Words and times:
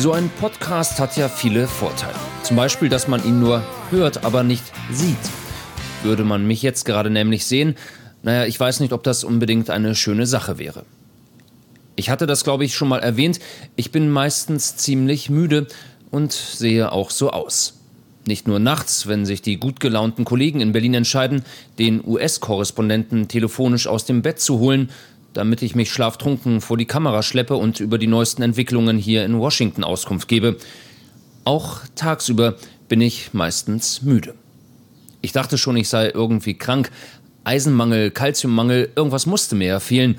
So 0.00 0.12
ein 0.12 0.30
Podcast 0.40 0.98
hat 0.98 1.18
ja 1.18 1.28
viele 1.28 1.68
Vorteile. 1.68 2.14
Zum 2.42 2.56
Beispiel, 2.56 2.88
dass 2.88 3.06
man 3.06 3.22
ihn 3.22 3.38
nur 3.38 3.62
hört, 3.90 4.24
aber 4.24 4.42
nicht 4.42 4.64
sieht. 4.90 5.18
Würde 6.02 6.24
man 6.24 6.46
mich 6.46 6.62
jetzt 6.62 6.86
gerade 6.86 7.10
nämlich 7.10 7.44
sehen, 7.44 7.76
naja, 8.22 8.46
ich 8.46 8.58
weiß 8.58 8.80
nicht, 8.80 8.94
ob 8.94 9.02
das 9.02 9.24
unbedingt 9.24 9.68
eine 9.68 9.94
schöne 9.94 10.24
Sache 10.24 10.58
wäre. 10.58 10.86
Ich 11.96 12.08
hatte 12.08 12.26
das, 12.26 12.44
glaube 12.44 12.64
ich, 12.64 12.74
schon 12.74 12.88
mal 12.88 13.00
erwähnt. 13.00 13.40
Ich 13.76 13.92
bin 13.92 14.08
meistens 14.08 14.74
ziemlich 14.78 15.28
müde 15.28 15.66
und 16.10 16.32
sehe 16.32 16.92
auch 16.92 17.10
so 17.10 17.30
aus. 17.30 17.74
Nicht 18.26 18.48
nur 18.48 18.58
nachts, 18.58 19.06
wenn 19.06 19.26
sich 19.26 19.42
die 19.42 19.58
gut 19.58 19.80
gelaunten 19.80 20.24
Kollegen 20.24 20.62
in 20.62 20.72
Berlin 20.72 20.94
entscheiden, 20.94 21.42
den 21.78 22.02
US-Korrespondenten 22.02 23.28
telefonisch 23.28 23.86
aus 23.86 24.06
dem 24.06 24.22
Bett 24.22 24.40
zu 24.40 24.60
holen, 24.60 24.88
damit 25.32 25.62
ich 25.62 25.74
mich 25.74 25.92
schlaftrunken 25.92 26.60
vor 26.60 26.76
die 26.76 26.86
Kamera 26.86 27.22
schleppe 27.22 27.56
und 27.56 27.80
über 27.80 27.98
die 27.98 28.06
neuesten 28.06 28.42
Entwicklungen 28.42 28.98
hier 28.98 29.24
in 29.24 29.38
Washington 29.38 29.84
Auskunft 29.84 30.28
gebe. 30.28 30.56
Auch 31.44 31.80
tagsüber 31.94 32.56
bin 32.88 33.00
ich 33.00 33.32
meistens 33.32 34.02
müde. 34.02 34.34
Ich 35.22 35.32
dachte 35.32 35.58
schon, 35.58 35.76
ich 35.76 35.88
sei 35.88 36.10
irgendwie 36.10 36.54
krank. 36.54 36.90
Eisenmangel, 37.44 38.10
Kalziummangel, 38.10 38.90
irgendwas 38.96 39.26
musste 39.26 39.54
mir 39.54 39.68
ja 39.68 39.80
fehlen. 39.80 40.18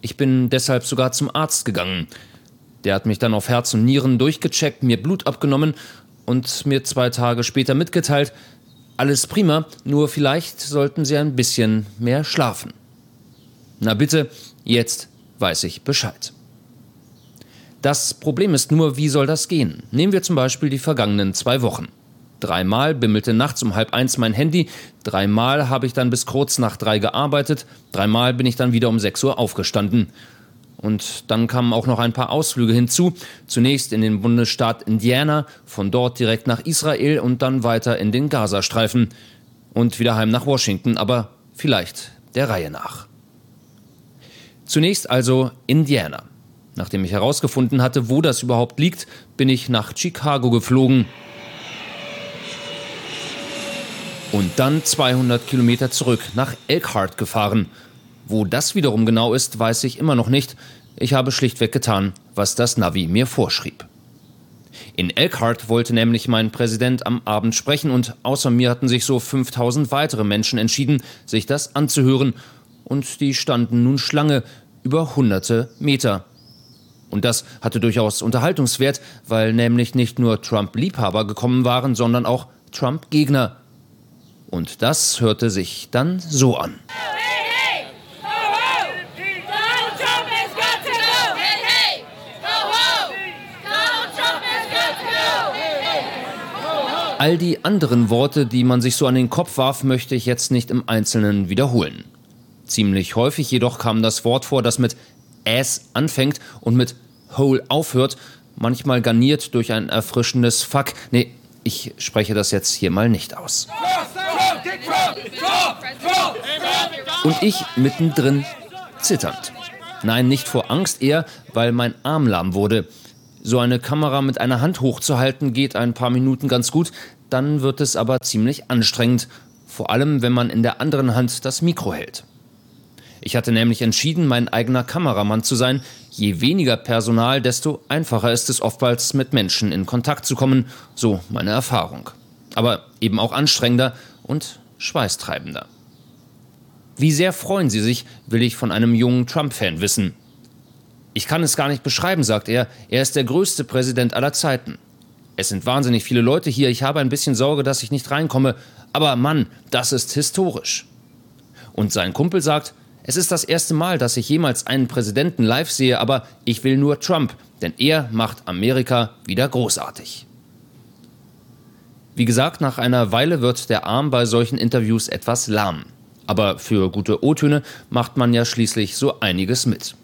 Ich 0.00 0.16
bin 0.16 0.50
deshalb 0.50 0.84
sogar 0.84 1.12
zum 1.12 1.34
Arzt 1.34 1.64
gegangen. 1.64 2.06
Der 2.84 2.94
hat 2.94 3.06
mich 3.06 3.18
dann 3.18 3.34
auf 3.34 3.48
Herz 3.48 3.74
und 3.74 3.84
Nieren 3.84 4.18
durchgecheckt, 4.18 4.82
mir 4.82 5.02
Blut 5.02 5.26
abgenommen 5.26 5.74
und 6.26 6.66
mir 6.66 6.84
zwei 6.84 7.10
Tage 7.10 7.42
später 7.42 7.74
mitgeteilt, 7.74 8.32
alles 8.98 9.26
prima, 9.26 9.66
nur 9.84 10.08
vielleicht 10.08 10.60
sollten 10.60 11.04
Sie 11.04 11.16
ein 11.16 11.36
bisschen 11.36 11.86
mehr 11.98 12.24
schlafen. 12.24 12.72
Na 13.80 13.94
bitte, 13.94 14.30
jetzt 14.64 15.08
weiß 15.38 15.64
ich 15.64 15.82
Bescheid. 15.82 16.32
Das 17.80 18.12
Problem 18.14 18.54
ist 18.54 18.72
nur, 18.72 18.96
wie 18.96 19.08
soll 19.08 19.26
das 19.26 19.46
gehen? 19.46 19.84
Nehmen 19.92 20.12
wir 20.12 20.22
zum 20.22 20.34
Beispiel 20.34 20.68
die 20.68 20.80
vergangenen 20.80 21.32
zwei 21.32 21.62
Wochen. 21.62 21.88
Dreimal 22.40 22.94
bimmelte 22.94 23.34
nachts 23.34 23.62
um 23.62 23.74
halb 23.74 23.94
eins 23.94 24.16
mein 24.18 24.32
Handy, 24.32 24.68
dreimal 25.02 25.68
habe 25.68 25.86
ich 25.86 25.92
dann 25.92 26.10
bis 26.10 26.26
kurz 26.26 26.58
nach 26.58 26.76
drei 26.76 26.98
gearbeitet, 26.98 27.66
dreimal 27.90 28.34
bin 28.34 28.46
ich 28.46 28.56
dann 28.56 28.72
wieder 28.72 28.88
um 28.88 28.98
sechs 28.98 29.22
Uhr 29.24 29.38
aufgestanden. 29.38 30.08
Und 30.76 31.24
dann 31.28 31.48
kamen 31.48 31.72
auch 31.72 31.88
noch 31.88 31.98
ein 31.98 32.12
paar 32.12 32.30
Ausflüge 32.30 32.72
hinzu. 32.72 33.12
Zunächst 33.48 33.92
in 33.92 34.00
den 34.00 34.20
Bundesstaat 34.20 34.84
Indiana, 34.84 35.46
von 35.64 35.90
dort 35.90 36.20
direkt 36.20 36.46
nach 36.46 36.60
Israel 36.60 37.18
und 37.18 37.42
dann 37.42 37.64
weiter 37.64 37.98
in 37.98 38.12
den 38.12 38.28
Gazastreifen. 38.28 39.08
Und 39.74 39.98
wieder 39.98 40.14
heim 40.14 40.30
nach 40.30 40.46
Washington, 40.46 40.96
aber 40.96 41.30
vielleicht 41.52 42.12
der 42.36 42.48
Reihe 42.48 42.70
nach. 42.70 43.07
Zunächst 44.68 45.08
also 45.08 45.50
Indiana. 45.66 46.24
Nachdem 46.76 47.02
ich 47.02 47.12
herausgefunden 47.12 47.80
hatte, 47.80 48.10
wo 48.10 48.20
das 48.20 48.42
überhaupt 48.42 48.78
liegt, 48.78 49.06
bin 49.38 49.48
ich 49.48 49.70
nach 49.70 49.96
Chicago 49.96 50.50
geflogen. 50.50 51.06
Und 54.30 54.50
dann 54.56 54.84
200 54.84 55.46
Kilometer 55.46 55.90
zurück 55.90 56.20
nach 56.34 56.54
Elkhart 56.68 57.16
gefahren. 57.16 57.70
Wo 58.26 58.44
das 58.44 58.74
wiederum 58.74 59.06
genau 59.06 59.32
ist, 59.32 59.58
weiß 59.58 59.84
ich 59.84 59.98
immer 59.98 60.14
noch 60.14 60.28
nicht. 60.28 60.54
Ich 60.96 61.14
habe 61.14 61.32
schlichtweg 61.32 61.72
getan, 61.72 62.12
was 62.34 62.54
das 62.54 62.76
Navi 62.76 63.06
mir 63.06 63.26
vorschrieb. 63.26 63.86
In 64.96 65.08
Elkhart 65.16 65.70
wollte 65.70 65.94
nämlich 65.94 66.28
mein 66.28 66.50
Präsident 66.50 67.06
am 67.06 67.22
Abend 67.24 67.54
sprechen 67.54 67.90
und 67.90 68.14
außer 68.22 68.50
mir 68.50 68.68
hatten 68.68 68.88
sich 68.88 69.06
so 69.06 69.18
5000 69.18 69.90
weitere 69.90 70.24
Menschen 70.24 70.58
entschieden, 70.58 71.02
sich 71.24 71.46
das 71.46 71.74
anzuhören 71.74 72.34
und 72.88 73.20
die 73.20 73.34
standen 73.34 73.84
nun 73.84 73.98
Schlange 73.98 74.42
über 74.82 75.16
hunderte 75.16 75.70
Meter. 75.78 76.24
Und 77.10 77.24
das 77.24 77.44
hatte 77.60 77.80
durchaus 77.80 78.22
Unterhaltungswert, 78.22 79.00
weil 79.26 79.52
nämlich 79.52 79.94
nicht 79.94 80.18
nur 80.18 80.42
Trump-Liebhaber 80.42 81.26
gekommen 81.26 81.64
waren, 81.64 81.94
sondern 81.94 82.26
auch 82.26 82.48
Trump-Gegner. 82.72 83.56
Und 84.50 84.82
das 84.82 85.20
hörte 85.20 85.50
sich 85.50 85.88
dann 85.90 86.20
so 86.20 86.56
an. 86.56 86.74
All 97.18 97.36
die 97.36 97.64
anderen 97.64 98.10
Worte, 98.10 98.46
die 98.46 98.62
man 98.62 98.80
sich 98.80 98.94
so 98.94 99.08
an 99.08 99.16
den 99.16 99.28
Kopf 99.28 99.58
warf, 99.58 99.82
möchte 99.82 100.14
ich 100.14 100.24
jetzt 100.24 100.52
nicht 100.52 100.70
im 100.70 100.88
Einzelnen 100.88 101.48
wiederholen. 101.48 102.04
Ziemlich 102.68 103.16
häufig 103.16 103.50
jedoch 103.50 103.78
kam 103.78 104.02
das 104.02 104.24
Wort 104.24 104.44
vor, 104.44 104.62
das 104.62 104.78
mit 104.78 104.96
ass 105.46 105.86
anfängt 105.94 106.38
und 106.60 106.76
mit 106.76 106.94
hole 107.36 107.64
aufhört, 107.68 108.16
manchmal 108.56 109.02
garniert 109.02 109.54
durch 109.54 109.72
ein 109.72 109.88
erfrischendes 109.88 110.62
Fuck. 110.62 110.92
Nee, 111.10 111.34
ich 111.64 111.94
spreche 111.98 112.34
das 112.34 112.50
jetzt 112.50 112.72
hier 112.74 112.90
mal 112.90 113.08
nicht 113.08 113.36
aus. 113.36 113.68
Und 117.24 117.42
ich 117.42 117.64
mittendrin 117.76 118.44
zitternd. 119.00 119.52
Nein, 120.02 120.28
nicht 120.28 120.46
vor 120.46 120.70
Angst, 120.70 121.02
eher 121.02 121.24
weil 121.52 121.72
mein 121.72 121.94
Arm 122.04 122.26
lahm 122.26 122.54
wurde. 122.54 122.86
So 123.42 123.58
eine 123.58 123.78
Kamera 123.78 124.22
mit 124.22 124.40
einer 124.40 124.60
Hand 124.60 124.80
hochzuhalten 124.80 125.52
geht 125.52 125.74
ein 125.74 125.94
paar 125.94 126.10
Minuten 126.10 126.48
ganz 126.48 126.70
gut, 126.70 126.92
dann 127.30 127.62
wird 127.62 127.80
es 127.80 127.96
aber 127.96 128.20
ziemlich 128.20 128.70
anstrengend, 128.70 129.28
vor 129.66 129.90
allem 129.90 130.22
wenn 130.22 130.32
man 130.32 130.50
in 130.50 130.62
der 130.62 130.80
anderen 130.80 131.14
Hand 131.14 131.44
das 131.44 131.62
Mikro 131.62 131.94
hält. 131.94 132.24
Ich 133.20 133.36
hatte 133.36 133.52
nämlich 133.52 133.82
entschieden, 133.82 134.26
mein 134.26 134.48
eigener 134.48 134.84
Kameramann 134.84 135.42
zu 135.42 135.54
sein. 135.56 135.82
Je 136.10 136.40
weniger 136.40 136.76
Personal, 136.76 137.42
desto 137.42 137.82
einfacher 137.88 138.32
ist 138.32 138.50
es 138.50 138.60
oftmals 138.60 139.14
mit 139.14 139.32
Menschen 139.32 139.72
in 139.72 139.86
Kontakt 139.86 140.26
zu 140.26 140.34
kommen, 140.34 140.66
so 140.94 141.20
meine 141.28 141.50
Erfahrung. 141.50 142.10
Aber 142.54 142.86
eben 143.00 143.18
auch 143.18 143.32
anstrengender 143.32 143.94
und 144.22 144.60
schweißtreibender. 144.78 145.66
Wie 146.96 147.12
sehr 147.12 147.32
freuen 147.32 147.70
Sie 147.70 147.80
sich, 147.80 148.04
will 148.26 148.42
ich 148.42 148.56
von 148.56 148.72
einem 148.72 148.94
jungen 148.94 149.26
Trump-Fan 149.26 149.80
wissen. 149.80 150.14
Ich 151.14 151.26
kann 151.26 151.42
es 151.42 151.56
gar 151.56 151.68
nicht 151.68 151.82
beschreiben, 151.82 152.24
sagt 152.24 152.48
er. 152.48 152.66
Er 152.88 153.02
ist 153.02 153.16
der 153.16 153.24
größte 153.24 153.64
Präsident 153.64 154.14
aller 154.14 154.32
Zeiten. 154.32 154.78
Es 155.36 155.48
sind 155.48 155.66
wahnsinnig 155.66 156.02
viele 156.02 156.20
Leute 156.20 156.50
hier. 156.50 156.68
Ich 156.68 156.82
habe 156.82 156.98
ein 156.98 157.08
bisschen 157.08 157.36
Sorge, 157.36 157.62
dass 157.62 157.84
ich 157.84 157.92
nicht 157.92 158.10
reinkomme. 158.10 158.56
Aber 158.92 159.14
Mann, 159.14 159.46
das 159.70 159.92
ist 159.92 160.12
historisch. 160.12 160.86
Und 161.72 161.92
sein 161.92 162.12
Kumpel 162.12 162.40
sagt, 162.40 162.74
es 163.08 163.16
ist 163.16 163.32
das 163.32 163.42
erste 163.42 163.72
Mal, 163.72 163.96
dass 163.96 164.18
ich 164.18 164.28
jemals 164.28 164.66
einen 164.66 164.86
Präsidenten 164.86 165.42
live 165.42 165.70
sehe, 165.70 165.98
aber 165.98 166.28
ich 166.44 166.62
will 166.62 166.76
nur 166.76 167.00
Trump, 167.00 167.34
denn 167.62 167.72
er 167.78 168.06
macht 168.12 168.46
Amerika 168.46 169.14
wieder 169.24 169.48
großartig. 169.48 170.26
Wie 172.14 172.26
gesagt, 172.26 172.60
nach 172.60 172.76
einer 172.76 173.10
Weile 173.10 173.40
wird 173.40 173.70
der 173.70 173.86
Arm 173.86 174.10
bei 174.10 174.26
solchen 174.26 174.58
Interviews 174.58 175.08
etwas 175.08 175.46
lahm. 175.46 175.86
Aber 176.26 176.58
für 176.58 176.90
gute 176.90 177.24
O-Töne 177.24 177.62
macht 177.88 178.18
man 178.18 178.34
ja 178.34 178.44
schließlich 178.44 178.94
so 178.94 179.20
einiges 179.20 179.64
mit. 179.64 179.94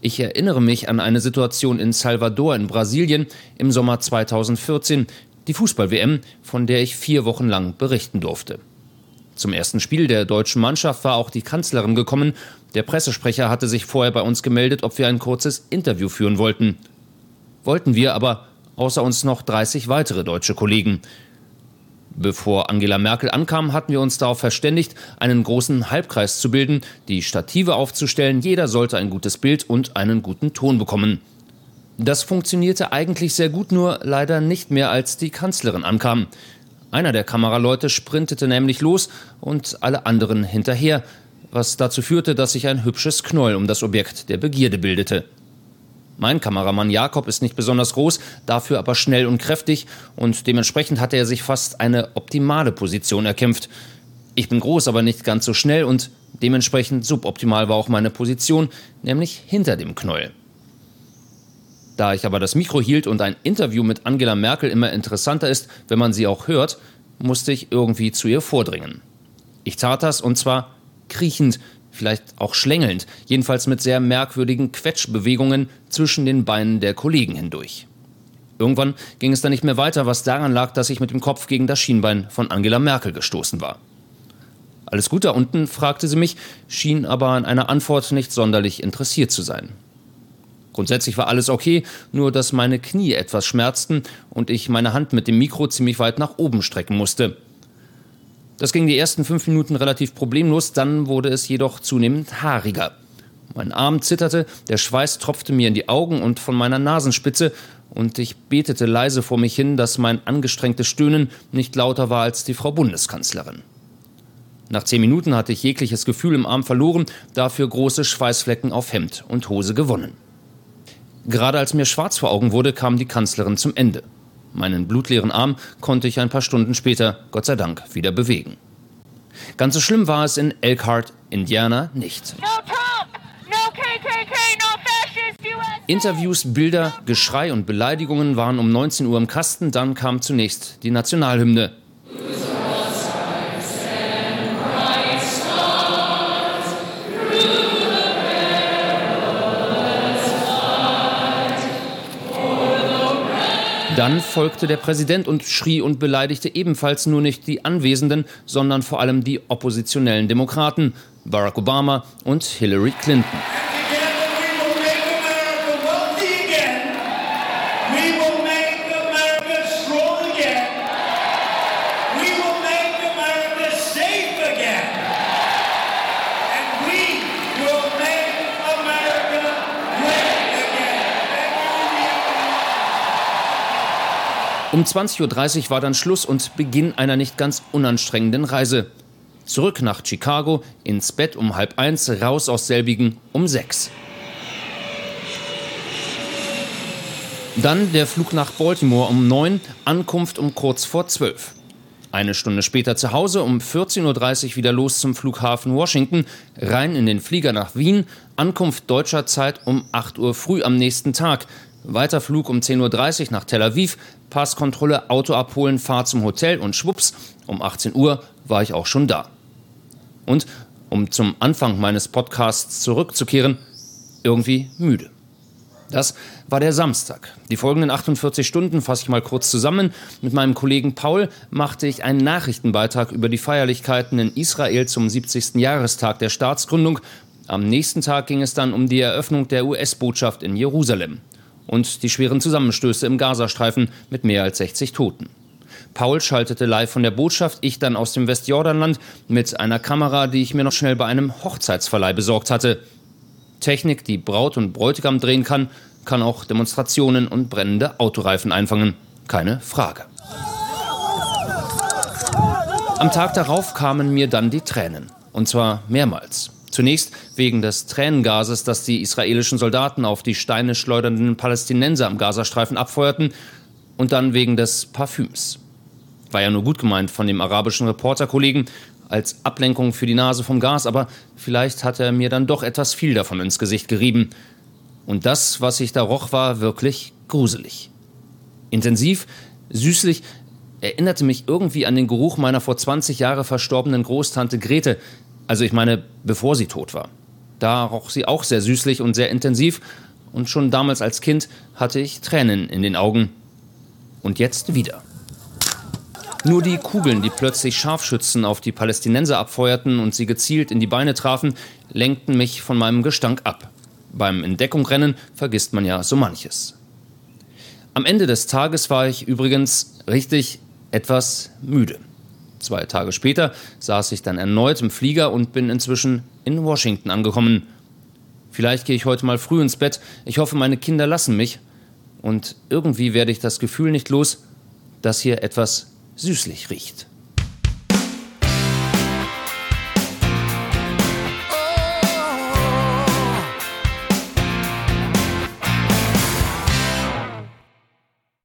Ich 0.00 0.18
erinnere 0.18 0.60
mich 0.60 0.88
an 0.88 0.98
eine 0.98 1.20
Situation 1.20 1.78
in 1.78 1.92
Salvador 1.92 2.56
in 2.56 2.66
Brasilien 2.66 3.28
im 3.56 3.70
Sommer 3.70 4.00
2014, 4.00 5.06
die 5.46 5.54
Fußball-WM, 5.54 6.22
von 6.42 6.66
der 6.66 6.82
ich 6.82 6.96
vier 6.96 7.24
Wochen 7.24 7.46
lang 7.46 7.76
berichten 7.78 8.18
durfte. 8.18 8.58
Zum 9.38 9.52
ersten 9.52 9.78
Spiel 9.78 10.08
der 10.08 10.24
deutschen 10.24 10.60
Mannschaft 10.60 11.04
war 11.04 11.14
auch 11.14 11.30
die 11.30 11.42
Kanzlerin 11.42 11.94
gekommen. 11.94 12.34
Der 12.74 12.82
Pressesprecher 12.82 13.48
hatte 13.48 13.68
sich 13.68 13.84
vorher 13.84 14.10
bei 14.10 14.20
uns 14.20 14.42
gemeldet, 14.42 14.82
ob 14.82 14.98
wir 14.98 15.06
ein 15.06 15.20
kurzes 15.20 15.66
Interview 15.70 16.08
führen 16.08 16.38
wollten. 16.38 16.76
Wollten 17.62 17.94
wir 17.94 18.14
aber, 18.14 18.48
außer 18.74 19.00
uns 19.00 19.22
noch 19.22 19.42
30 19.42 19.86
weitere 19.86 20.24
deutsche 20.24 20.54
Kollegen. 20.54 21.00
Bevor 22.16 22.68
Angela 22.68 22.98
Merkel 22.98 23.30
ankam, 23.30 23.72
hatten 23.72 23.92
wir 23.92 24.00
uns 24.00 24.18
darauf 24.18 24.40
verständigt, 24.40 24.96
einen 25.20 25.44
großen 25.44 25.92
Halbkreis 25.92 26.40
zu 26.40 26.50
bilden, 26.50 26.80
die 27.06 27.22
Stative 27.22 27.76
aufzustellen, 27.76 28.40
jeder 28.40 28.66
sollte 28.66 28.96
ein 28.96 29.08
gutes 29.08 29.38
Bild 29.38 29.70
und 29.70 29.96
einen 29.96 30.20
guten 30.22 30.52
Ton 30.52 30.78
bekommen. 30.78 31.20
Das 31.96 32.24
funktionierte 32.24 32.90
eigentlich 32.92 33.34
sehr 33.34 33.50
gut, 33.50 33.70
nur 33.70 34.00
leider 34.02 34.40
nicht 34.40 34.72
mehr, 34.72 34.90
als 34.90 35.16
die 35.16 35.30
Kanzlerin 35.30 35.84
ankam. 35.84 36.26
Einer 36.90 37.12
der 37.12 37.24
Kameraleute 37.24 37.90
sprintete 37.90 38.48
nämlich 38.48 38.80
los 38.80 39.10
und 39.40 39.82
alle 39.82 40.06
anderen 40.06 40.42
hinterher, 40.42 41.02
was 41.50 41.76
dazu 41.76 42.00
führte, 42.00 42.34
dass 42.34 42.52
sich 42.52 42.66
ein 42.66 42.84
hübsches 42.84 43.22
Knäuel 43.22 43.56
um 43.56 43.66
das 43.66 43.82
Objekt 43.82 44.30
der 44.30 44.38
Begierde 44.38 44.78
bildete. 44.78 45.24
Mein 46.16 46.40
Kameramann 46.40 46.90
Jakob 46.90 47.28
ist 47.28 47.42
nicht 47.42 47.56
besonders 47.56 47.92
groß, 47.92 48.20
dafür 48.46 48.78
aber 48.78 48.94
schnell 48.94 49.26
und 49.26 49.38
kräftig 49.38 49.86
und 50.16 50.46
dementsprechend 50.46 50.98
hatte 50.98 51.16
er 51.16 51.26
sich 51.26 51.42
fast 51.42 51.80
eine 51.80 52.16
optimale 52.16 52.72
Position 52.72 53.26
erkämpft. 53.26 53.68
Ich 54.34 54.48
bin 54.48 54.58
groß, 54.58 54.88
aber 54.88 55.02
nicht 55.02 55.24
ganz 55.24 55.44
so 55.44 55.54
schnell 55.54 55.84
und 55.84 56.10
dementsprechend 56.42 57.04
suboptimal 57.04 57.68
war 57.68 57.76
auch 57.76 57.88
meine 57.88 58.10
Position, 58.10 58.70
nämlich 59.02 59.42
hinter 59.46 59.76
dem 59.76 59.94
Knäuel. 59.94 60.32
Da 61.98 62.14
ich 62.14 62.24
aber 62.24 62.38
das 62.38 62.54
Mikro 62.54 62.80
hielt 62.80 63.08
und 63.08 63.20
ein 63.20 63.34
Interview 63.42 63.82
mit 63.82 64.06
Angela 64.06 64.36
Merkel 64.36 64.70
immer 64.70 64.92
interessanter 64.92 65.50
ist, 65.50 65.68
wenn 65.88 65.98
man 65.98 66.12
sie 66.12 66.28
auch 66.28 66.46
hört, 66.46 66.78
musste 67.18 67.50
ich 67.50 67.72
irgendwie 67.72 68.12
zu 68.12 68.28
ihr 68.28 68.40
vordringen. 68.40 69.02
Ich 69.64 69.74
tat 69.74 70.04
das 70.04 70.20
und 70.20 70.38
zwar 70.38 70.76
kriechend, 71.08 71.58
vielleicht 71.90 72.22
auch 72.38 72.54
schlängelnd, 72.54 73.08
jedenfalls 73.26 73.66
mit 73.66 73.82
sehr 73.82 73.98
merkwürdigen 73.98 74.70
Quetschbewegungen 74.70 75.68
zwischen 75.88 76.24
den 76.24 76.44
Beinen 76.44 76.78
der 76.78 76.94
Kollegen 76.94 77.34
hindurch. 77.34 77.88
Irgendwann 78.60 78.94
ging 79.18 79.32
es 79.32 79.40
dann 79.40 79.50
nicht 79.50 79.64
mehr 79.64 79.76
weiter, 79.76 80.06
was 80.06 80.22
daran 80.22 80.52
lag, 80.52 80.72
dass 80.74 80.90
ich 80.90 81.00
mit 81.00 81.10
dem 81.10 81.20
Kopf 81.20 81.48
gegen 81.48 81.66
das 81.66 81.80
Schienbein 81.80 82.28
von 82.30 82.52
Angela 82.52 82.78
Merkel 82.78 83.12
gestoßen 83.12 83.60
war. 83.60 83.80
Alles 84.86 85.10
gut 85.10 85.24
da 85.24 85.32
unten, 85.32 85.66
fragte 85.66 86.06
sie 86.06 86.16
mich, 86.16 86.36
schien 86.68 87.06
aber 87.06 87.30
an 87.30 87.44
einer 87.44 87.68
Antwort 87.68 88.12
nicht 88.12 88.30
sonderlich 88.30 88.84
interessiert 88.84 89.32
zu 89.32 89.42
sein. 89.42 89.70
Grundsätzlich 90.78 91.18
war 91.18 91.26
alles 91.26 91.50
okay, 91.50 91.82
nur 92.12 92.30
dass 92.30 92.52
meine 92.52 92.78
Knie 92.78 93.12
etwas 93.12 93.44
schmerzten 93.44 94.04
und 94.30 94.48
ich 94.48 94.68
meine 94.68 94.92
Hand 94.92 95.12
mit 95.12 95.26
dem 95.26 95.36
Mikro 95.36 95.66
ziemlich 95.66 95.98
weit 95.98 96.20
nach 96.20 96.38
oben 96.38 96.62
strecken 96.62 96.96
musste. 96.96 97.36
Das 98.58 98.72
ging 98.72 98.86
die 98.86 98.96
ersten 98.96 99.24
fünf 99.24 99.48
Minuten 99.48 99.74
relativ 99.74 100.14
problemlos, 100.14 100.74
dann 100.74 101.08
wurde 101.08 101.30
es 101.30 101.48
jedoch 101.48 101.80
zunehmend 101.80 102.44
haariger. 102.44 102.92
Mein 103.56 103.72
Arm 103.72 104.02
zitterte, 104.02 104.46
der 104.68 104.76
Schweiß 104.76 105.18
tropfte 105.18 105.52
mir 105.52 105.66
in 105.66 105.74
die 105.74 105.88
Augen 105.88 106.22
und 106.22 106.38
von 106.38 106.54
meiner 106.54 106.78
Nasenspitze, 106.78 107.52
und 107.90 108.20
ich 108.20 108.36
betete 108.36 108.86
leise 108.86 109.24
vor 109.24 109.36
mich 109.36 109.56
hin, 109.56 109.76
dass 109.76 109.98
mein 109.98 110.24
angestrengtes 110.28 110.86
Stöhnen 110.86 111.28
nicht 111.50 111.74
lauter 111.74 112.08
war 112.08 112.22
als 112.22 112.44
die 112.44 112.54
Frau 112.54 112.70
Bundeskanzlerin. 112.70 113.62
Nach 114.68 114.84
zehn 114.84 115.00
Minuten 115.00 115.34
hatte 115.34 115.50
ich 115.50 115.64
jegliches 115.64 116.04
Gefühl 116.04 116.36
im 116.36 116.46
Arm 116.46 116.62
verloren, 116.62 117.06
dafür 117.34 117.68
große 117.68 118.04
Schweißflecken 118.04 118.70
auf 118.70 118.92
Hemd 118.92 119.24
und 119.26 119.48
Hose 119.48 119.74
gewonnen. 119.74 120.12
Gerade 121.28 121.58
als 121.58 121.74
mir 121.74 121.84
schwarz 121.84 122.16
vor 122.16 122.30
Augen 122.30 122.52
wurde, 122.52 122.72
kam 122.72 122.96
die 122.96 123.04
Kanzlerin 123.04 123.58
zum 123.58 123.76
Ende. 123.76 124.02
Meinen 124.54 124.88
blutleeren 124.88 125.30
Arm 125.30 125.56
konnte 125.82 126.08
ich 126.08 126.20
ein 126.20 126.30
paar 126.30 126.40
Stunden 126.40 126.74
später, 126.74 127.20
Gott 127.32 127.44
sei 127.44 127.54
Dank, 127.54 127.82
wieder 127.92 128.12
bewegen. 128.12 128.56
Ganz 129.58 129.74
so 129.74 129.80
schlimm 129.80 130.08
war 130.08 130.24
es 130.24 130.38
in 130.38 130.54
Elkhart, 130.62 131.12
Indiana, 131.28 131.90
nicht. 131.92 132.34
Interviews, 135.86 136.54
Bilder, 136.54 136.94
Geschrei 137.04 137.52
und 137.52 137.66
Beleidigungen 137.66 138.36
waren 138.36 138.58
um 138.58 138.72
19 138.72 139.06
Uhr 139.06 139.18
im 139.18 139.26
Kasten, 139.26 139.70
dann 139.70 139.94
kam 139.94 140.22
zunächst 140.22 140.82
die 140.82 140.90
Nationalhymne. 140.90 141.72
Dann 153.98 154.20
folgte 154.20 154.68
der 154.68 154.76
Präsident 154.76 155.26
und 155.26 155.42
schrie 155.42 155.80
und 155.80 155.98
beleidigte 155.98 156.54
ebenfalls 156.54 157.06
nur 157.06 157.20
nicht 157.20 157.48
die 157.48 157.64
Anwesenden, 157.64 158.26
sondern 158.46 158.82
vor 158.82 159.00
allem 159.00 159.24
die 159.24 159.40
oppositionellen 159.48 160.28
Demokraten, 160.28 160.94
Barack 161.24 161.58
Obama 161.58 162.04
und 162.22 162.44
Hillary 162.44 162.92
Clinton. 163.02 163.67
Um 184.70 184.84
20.30 184.84 185.64
Uhr 185.64 185.70
war 185.70 185.80
dann 185.80 185.94
Schluss 185.94 186.26
und 186.26 186.54
Beginn 186.56 186.92
einer 186.98 187.16
nicht 187.16 187.38
ganz 187.38 187.62
unanstrengenden 187.72 188.44
Reise. 188.44 188.90
Zurück 189.46 189.80
nach 189.80 190.04
Chicago, 190.04 190.62
ins 190.84 191.10
Bett 191.10 191.36
um 191.36 191.56
halb 191.56 191.78
eins, 191.78 192.10
raus 192.20 192.50
aus 192.50 192.66
selbigen 192.66 193.16
um 193.32 193.48
sechs. 193.48 193.90
Dann 197.56 197.92
der 197.92 198.06
Flug 198.06 198.34
nach 198.34 198.50
Baltimore 198.50 199.08
um 199.08 199.26
neun, 199.26 199.62
Ankunft 199.86 200.38
um 200.38 200.54
kurz 200.54 200.84
vor 200.84 201.08
zwölf. 201.08 201.54
Eine 202.12 202.34
Stunde 202.34 202.62
später 202.62 202.94
zu 202.94 203.12
Hause, 203.12 203.42
um 203.42 203.58
14.30 203.58 204.50
Uhr 204.50 204.56
wieder 204.56 204.72
los 204.72 204.98
zum 205.00 205.14
Flughafen 205.14 205.74
Washington, 205.74 206.26
rein 206.58 206.94
in 206.94 207.06
den 207.06 207.20
Flieger 207.20 207.54
nach 207.54 207.74
Wien, 207.74 208.04
Ankunft 208.36 208.84
deutscher 208.90 209.24
Zeit 209.24 209.66
um 209.66 209.86
8 209.92 210.18
Uhr 210.18 210.34
früh 210.34 210.62
am 210.62 210.76
nächsten 210.76 211.12
Tag, 211.14 211.46
weiter 211.88 212.20
Flug 212.20 212.48
um 212.48 212.60
10.30 212.60 213.26
Uhr 213.26 213.26
nach 213.32 213.44
Tel 213.44 213.62
Aviv, 213.62 213.96
Passkontrolle, 214.30 215.10
Auto 215.10 215.34
abholen, 215.34 215.78
Fahrt 215.78 216.06
zum 216.06 216.22
Hotel 216.22 216.58
und 216.58 216.76
schwupps, 216.76 217.14
um 217.46 217.62
18 217.62 217.94
Uhr 217.94 218.22
war 218.44 218.62
ich 218.62 218.72
auch 218.74 218.86
schon 218.86 219.08
da. 219.08 219.28
Und, 220.26 220.46
um 220.90 221.10
zum 221.10 221.34
Anfang 221.40 221.80
meines 221.80 222.08
Podcasts 222.08 222.80
zurückzukehren, 222.80 223.58
irgendwie 224.22 224.70
müde. 224.78 225.10
Das 225.90 226.14
war 226.48 226.60
der 226.60 226.74
Samstag. 226.74 227.34
Die 227.50 227.56
folgenden 227.56 227.90
48 227.90 228.46
Stunden 228.46 228.82
fasse 228.82 229.04
ich 229.04 229.08
mal 229.08 229.22
kurz 229.22 229.50
zusammen. 229.50 229.94
Mit 230.20 230.34
meinem 230.34 230.52
Kollegen 230.52 230.94
Paul 230.94 231.30
machte 231.50 231.86
ich 231.86 232.04
einen 232.04 232.20
Nachrichtenbeitrag 232.20 233.10
über 233.10 233.30
die 233.30 233.38
Feierlichkeiten 233.38 234.18
in 234.18 234.34
Israel 234.34 234.86
zum 234.86 235.08
70. 235.08 235.54
Jahrestag 235.54 236.18
der 236.18 236.28
Staatsgründung. 236.28 237.00
Am 237.46 237.66
nächsten 237.66 238.02
Tag 238.02 238.26
ging 238.26 238.42
es 238.42 238.52
dann 238.52 238.74
um 238.74 238.90
die 238.90 239.00
Eröffnung 239.00 239.48
der 239.48 239.64
US-Botschaft 239.64 240.42
in 240.42 240.56
Jerusalem 240.56 241.22
und 241.68 242.02
die 242.02 242.10
schweren 242.10 242.40
Zusammenstöße 242.40 243.06
im 243.06 243.18
Gazastreifen 243.18 243.90
mit 244.10 244.24
mehr 244.24 244.42
als 244.42 244.58
60 244.58 244.92
Toten. 244.92 245.28
Paul 245.94 246.20
schaltete 246.20 246.66
live 246.66 246.90
von 246.90 247.02
der 247.02 247.10
Botschaft, 247.12 247.58
ich 247.60 247.78
dann 247.78 247.96
aus 247.96 248.12
dem 248.12 248.26
Westjordanland 248.26 248.98
mit 249.28 249.58
einer 249.60 249.78
Kamera, 249.78 250.26
die 250.26 250.42
ich 250.42 250.54
mir 250.54 250.64
noch 250.64 250.72
schnell 250.72 250.96
bei 250.96 251.06
einem 251.06 251.44
Hochzeitsverleih 251.44 252.12
besorgt 252.12 252.50
hatte. 252.50 252.80
Technik, 253.60 254.04
die 254.04 254.18
Braut 254.18 254.56
und 254.56 254.72
Bräutigam 254.72 255.20
drehen 255.20 255.44
kann, 255.44 255.68
kann 256.04 256.22
auch 256.22 256.44
Demonstrationen 256.44 257.28
und 257.28 257.50
brennende 257.50 258.00
Autoreifen 258.00 258.50
einfangen. 258.50 258.94
Keine 259.26 259.60
Frage. 259.60 260.04
Am 262.98 263.12
Tag 263.12 263.34
darauf 263.34 263.74
kamen 263.74 264.12
mir 264.12 264.28
dann 264.28 264.50
die 264.50 264.62
Tränen. 264.62 265.06
Und 265.32 265.48
zwar 265.48 265.82
mehrmals. 265.88 266.50
Zunächst 266.78 267.10
wegen 267.34 267.60
des 267.60 267.86
Tränengases, 267.86 268.62
das 268.62 268.84
die 268.84 269.02
israelischen 269.02 269.58
Soldaten 269.58 270.04
auf 270.04 270.22
die 270.22 270.36
Steine 270.36 270.76
schleudernden 270.76 271.36
Palästinenser 271.36 272.06
am 272.06 272.18
Gazastreifen 272.18 272.76
abfeuerten, 272.76 273.34
und 273.96 274.12
dann 274.12 274.32
wegen 274.32 274.56
des 274.56 274.86
Parfüms. 274.86 275.58
War 276.30 276.40
ja 276.40 276.50
nur 276.50 276.62
gut 276.62 276.78
gemeint 276.78 277.10
von 277.10 277.26
dem 277.26 277.40
arabischen 277.40 277.88
Reporterkollegen 277.88 278.66
als 279.08 279.44
Ablenkung 279.44 279.92
für 279.92 280.06
die 280.06 280.14
Nase 280.14 280.44
vom 280.44 280.60
Gas, 280.60 280.86
aber 280.86 281.08
vielleicht 281.34 281.82
hat 281.82 281.98
er 281.98 282.12
mir 282.12 282.28
dann 282.28 282.46
doch 282.46 282.62
etwas 282.62 282.94
viel 282.94 283.12
davon 283.12 283.40
ins 283.40 283.58
Gesicht 283.58 283.88
gerieben. 283.88 284.30
Und 285.04 285.26
das, 285.26 285.60
was 285.60 285.80
ich 285.80 285.90
da 285.90 286.02
roch, 286.02 286.30
war 286.30 286.60
wirklich 286.60 287.12
gruselig. 287.26 287.90
Intensiv, 288.70 289.26
süßlich, 289.70 290.22
erinnerte 290.80 291.24
mich 291.24 291.42
irgendwie 291.48 291.86
an 291.86 291.96
den 291.96 292.06
Geruch 292.06 292.36
meiner 292.36 292.60
vor 292.60 292.76
20 292.76 293.18
Jahren 293.18 293.42
verstorbenen 293.42 294.04
Großtante 294.04 294.60
Grete, 294.60 294.98
also 295.48 295.64
ich 295.64 295.72
meine, 295.72 296.04
bevor 296.22 296.54
sie 296.54 296.66
tot 296.66 296.94
war. 296.94 297.08
Da 297.58 297.84
roch 297.84 298.10
sie 298.10 298.26
auch 298.26 298.44
sehr 298.44 298.60
süßlich 298.60 299.00
und 299.00 299.14
sehr 299.14 299.30
intensiv 299.30 299.80
und 300.32 300.48
schon 300.48 300.70
damals 300.70 301.02
als 301.02 301.20
Kind 301.20 301.48
hatte 301.74 301.98
ich 301.98 302.20
Tränen 302.20 302.68
in 302.68 302.82
den 302.82 302.94
Augen. 302.94 303.30
Und 304.22 304.38
jetzt 304.38 304.74
wieder. 304.74 305.02
Nur 306.44 306.62
die 306.62 306.76
Kugeln, 306.76 307.22
die 307.22 307.30
plötzlich 307.30 307.76
Scharfschützen 307.76 308.44
auf 308.44 308.60
die 308.60 308.72
Palästinenser 308.72 309.38
abfeuerten 309.38 309.98
und 309.98 310.14
sie 310.14 310.26
gezielt 310.26 310.70
in 310.70 310.80
die 310.80 310.86
Beine 310.86 311.14
trafen, 311.14 311.54
lenkten 311.92 312.36
mich 312.36 312.62
von 312.62 312.76
meinem 312.76 313.02
Gestank 313.02 313.40
ab. 313.44 313.70
Beim 314.12 314.44
Entdeckungrennen 314.44 315.16
vergisst 315.34 315.72
man 315.72 315.84
ja 315.84 316.02
so 316.02 316.16
manches. 316.16 316.74
Am 317.94 318.04
Ende 318.04 318.26
des 318.26 318.46
Tages 318.46 318.90
war 318.90 319.08
ich 319.08 319.26
übrigens 319.26 319.98
richtig 320.06 320.60
etwas 320.90 321.50
müde. 321.62 321.98
Zwei 322.58 322.84
Tage 322.84 323.12
später 323.12 323.52
saß 323.78 324.12
ich 324.12 324.22
dann 324.22 324.38
erneut 324.38 324.80
im 324.80 324.90
Flieger 324.90 325.32
und 325.32 325.52
bin 325.52 325.70
inzwischen 325.70 326.24
in 326.44 326.64
Washington 326.64 327.10
angekommen. 327.10 327.66
Vielleicht 328.50 328.86
gehe 328.86 328.96
ich 328.96 329.04
heute 329.04 329.26
mal 329.26 329.38
früh 329.38 329.60
ins 329.60 329.76
Bett. 329.76 330.00
Ich 330.24 330.38
hoffe, 330.38 330.56
meine 330.56 330.76
Kinder 330.76 331.06
lassen 331.06 331.36
mich. 331.36 331.60
Und 332.20 332.56
irgendwie 332.68 333.14
werde 333.14 333.30
ich 333.30 333.38
das 333.38 333.60
Gefühl 333.60 333.92
nicht 333.92 334.08
los, 334.08 334.42
dass 335.02 335.20
hier 335.20 335.42
etwas 335.42 335.92
süßlich 336.16 336.70
riecht. 336.70 337.06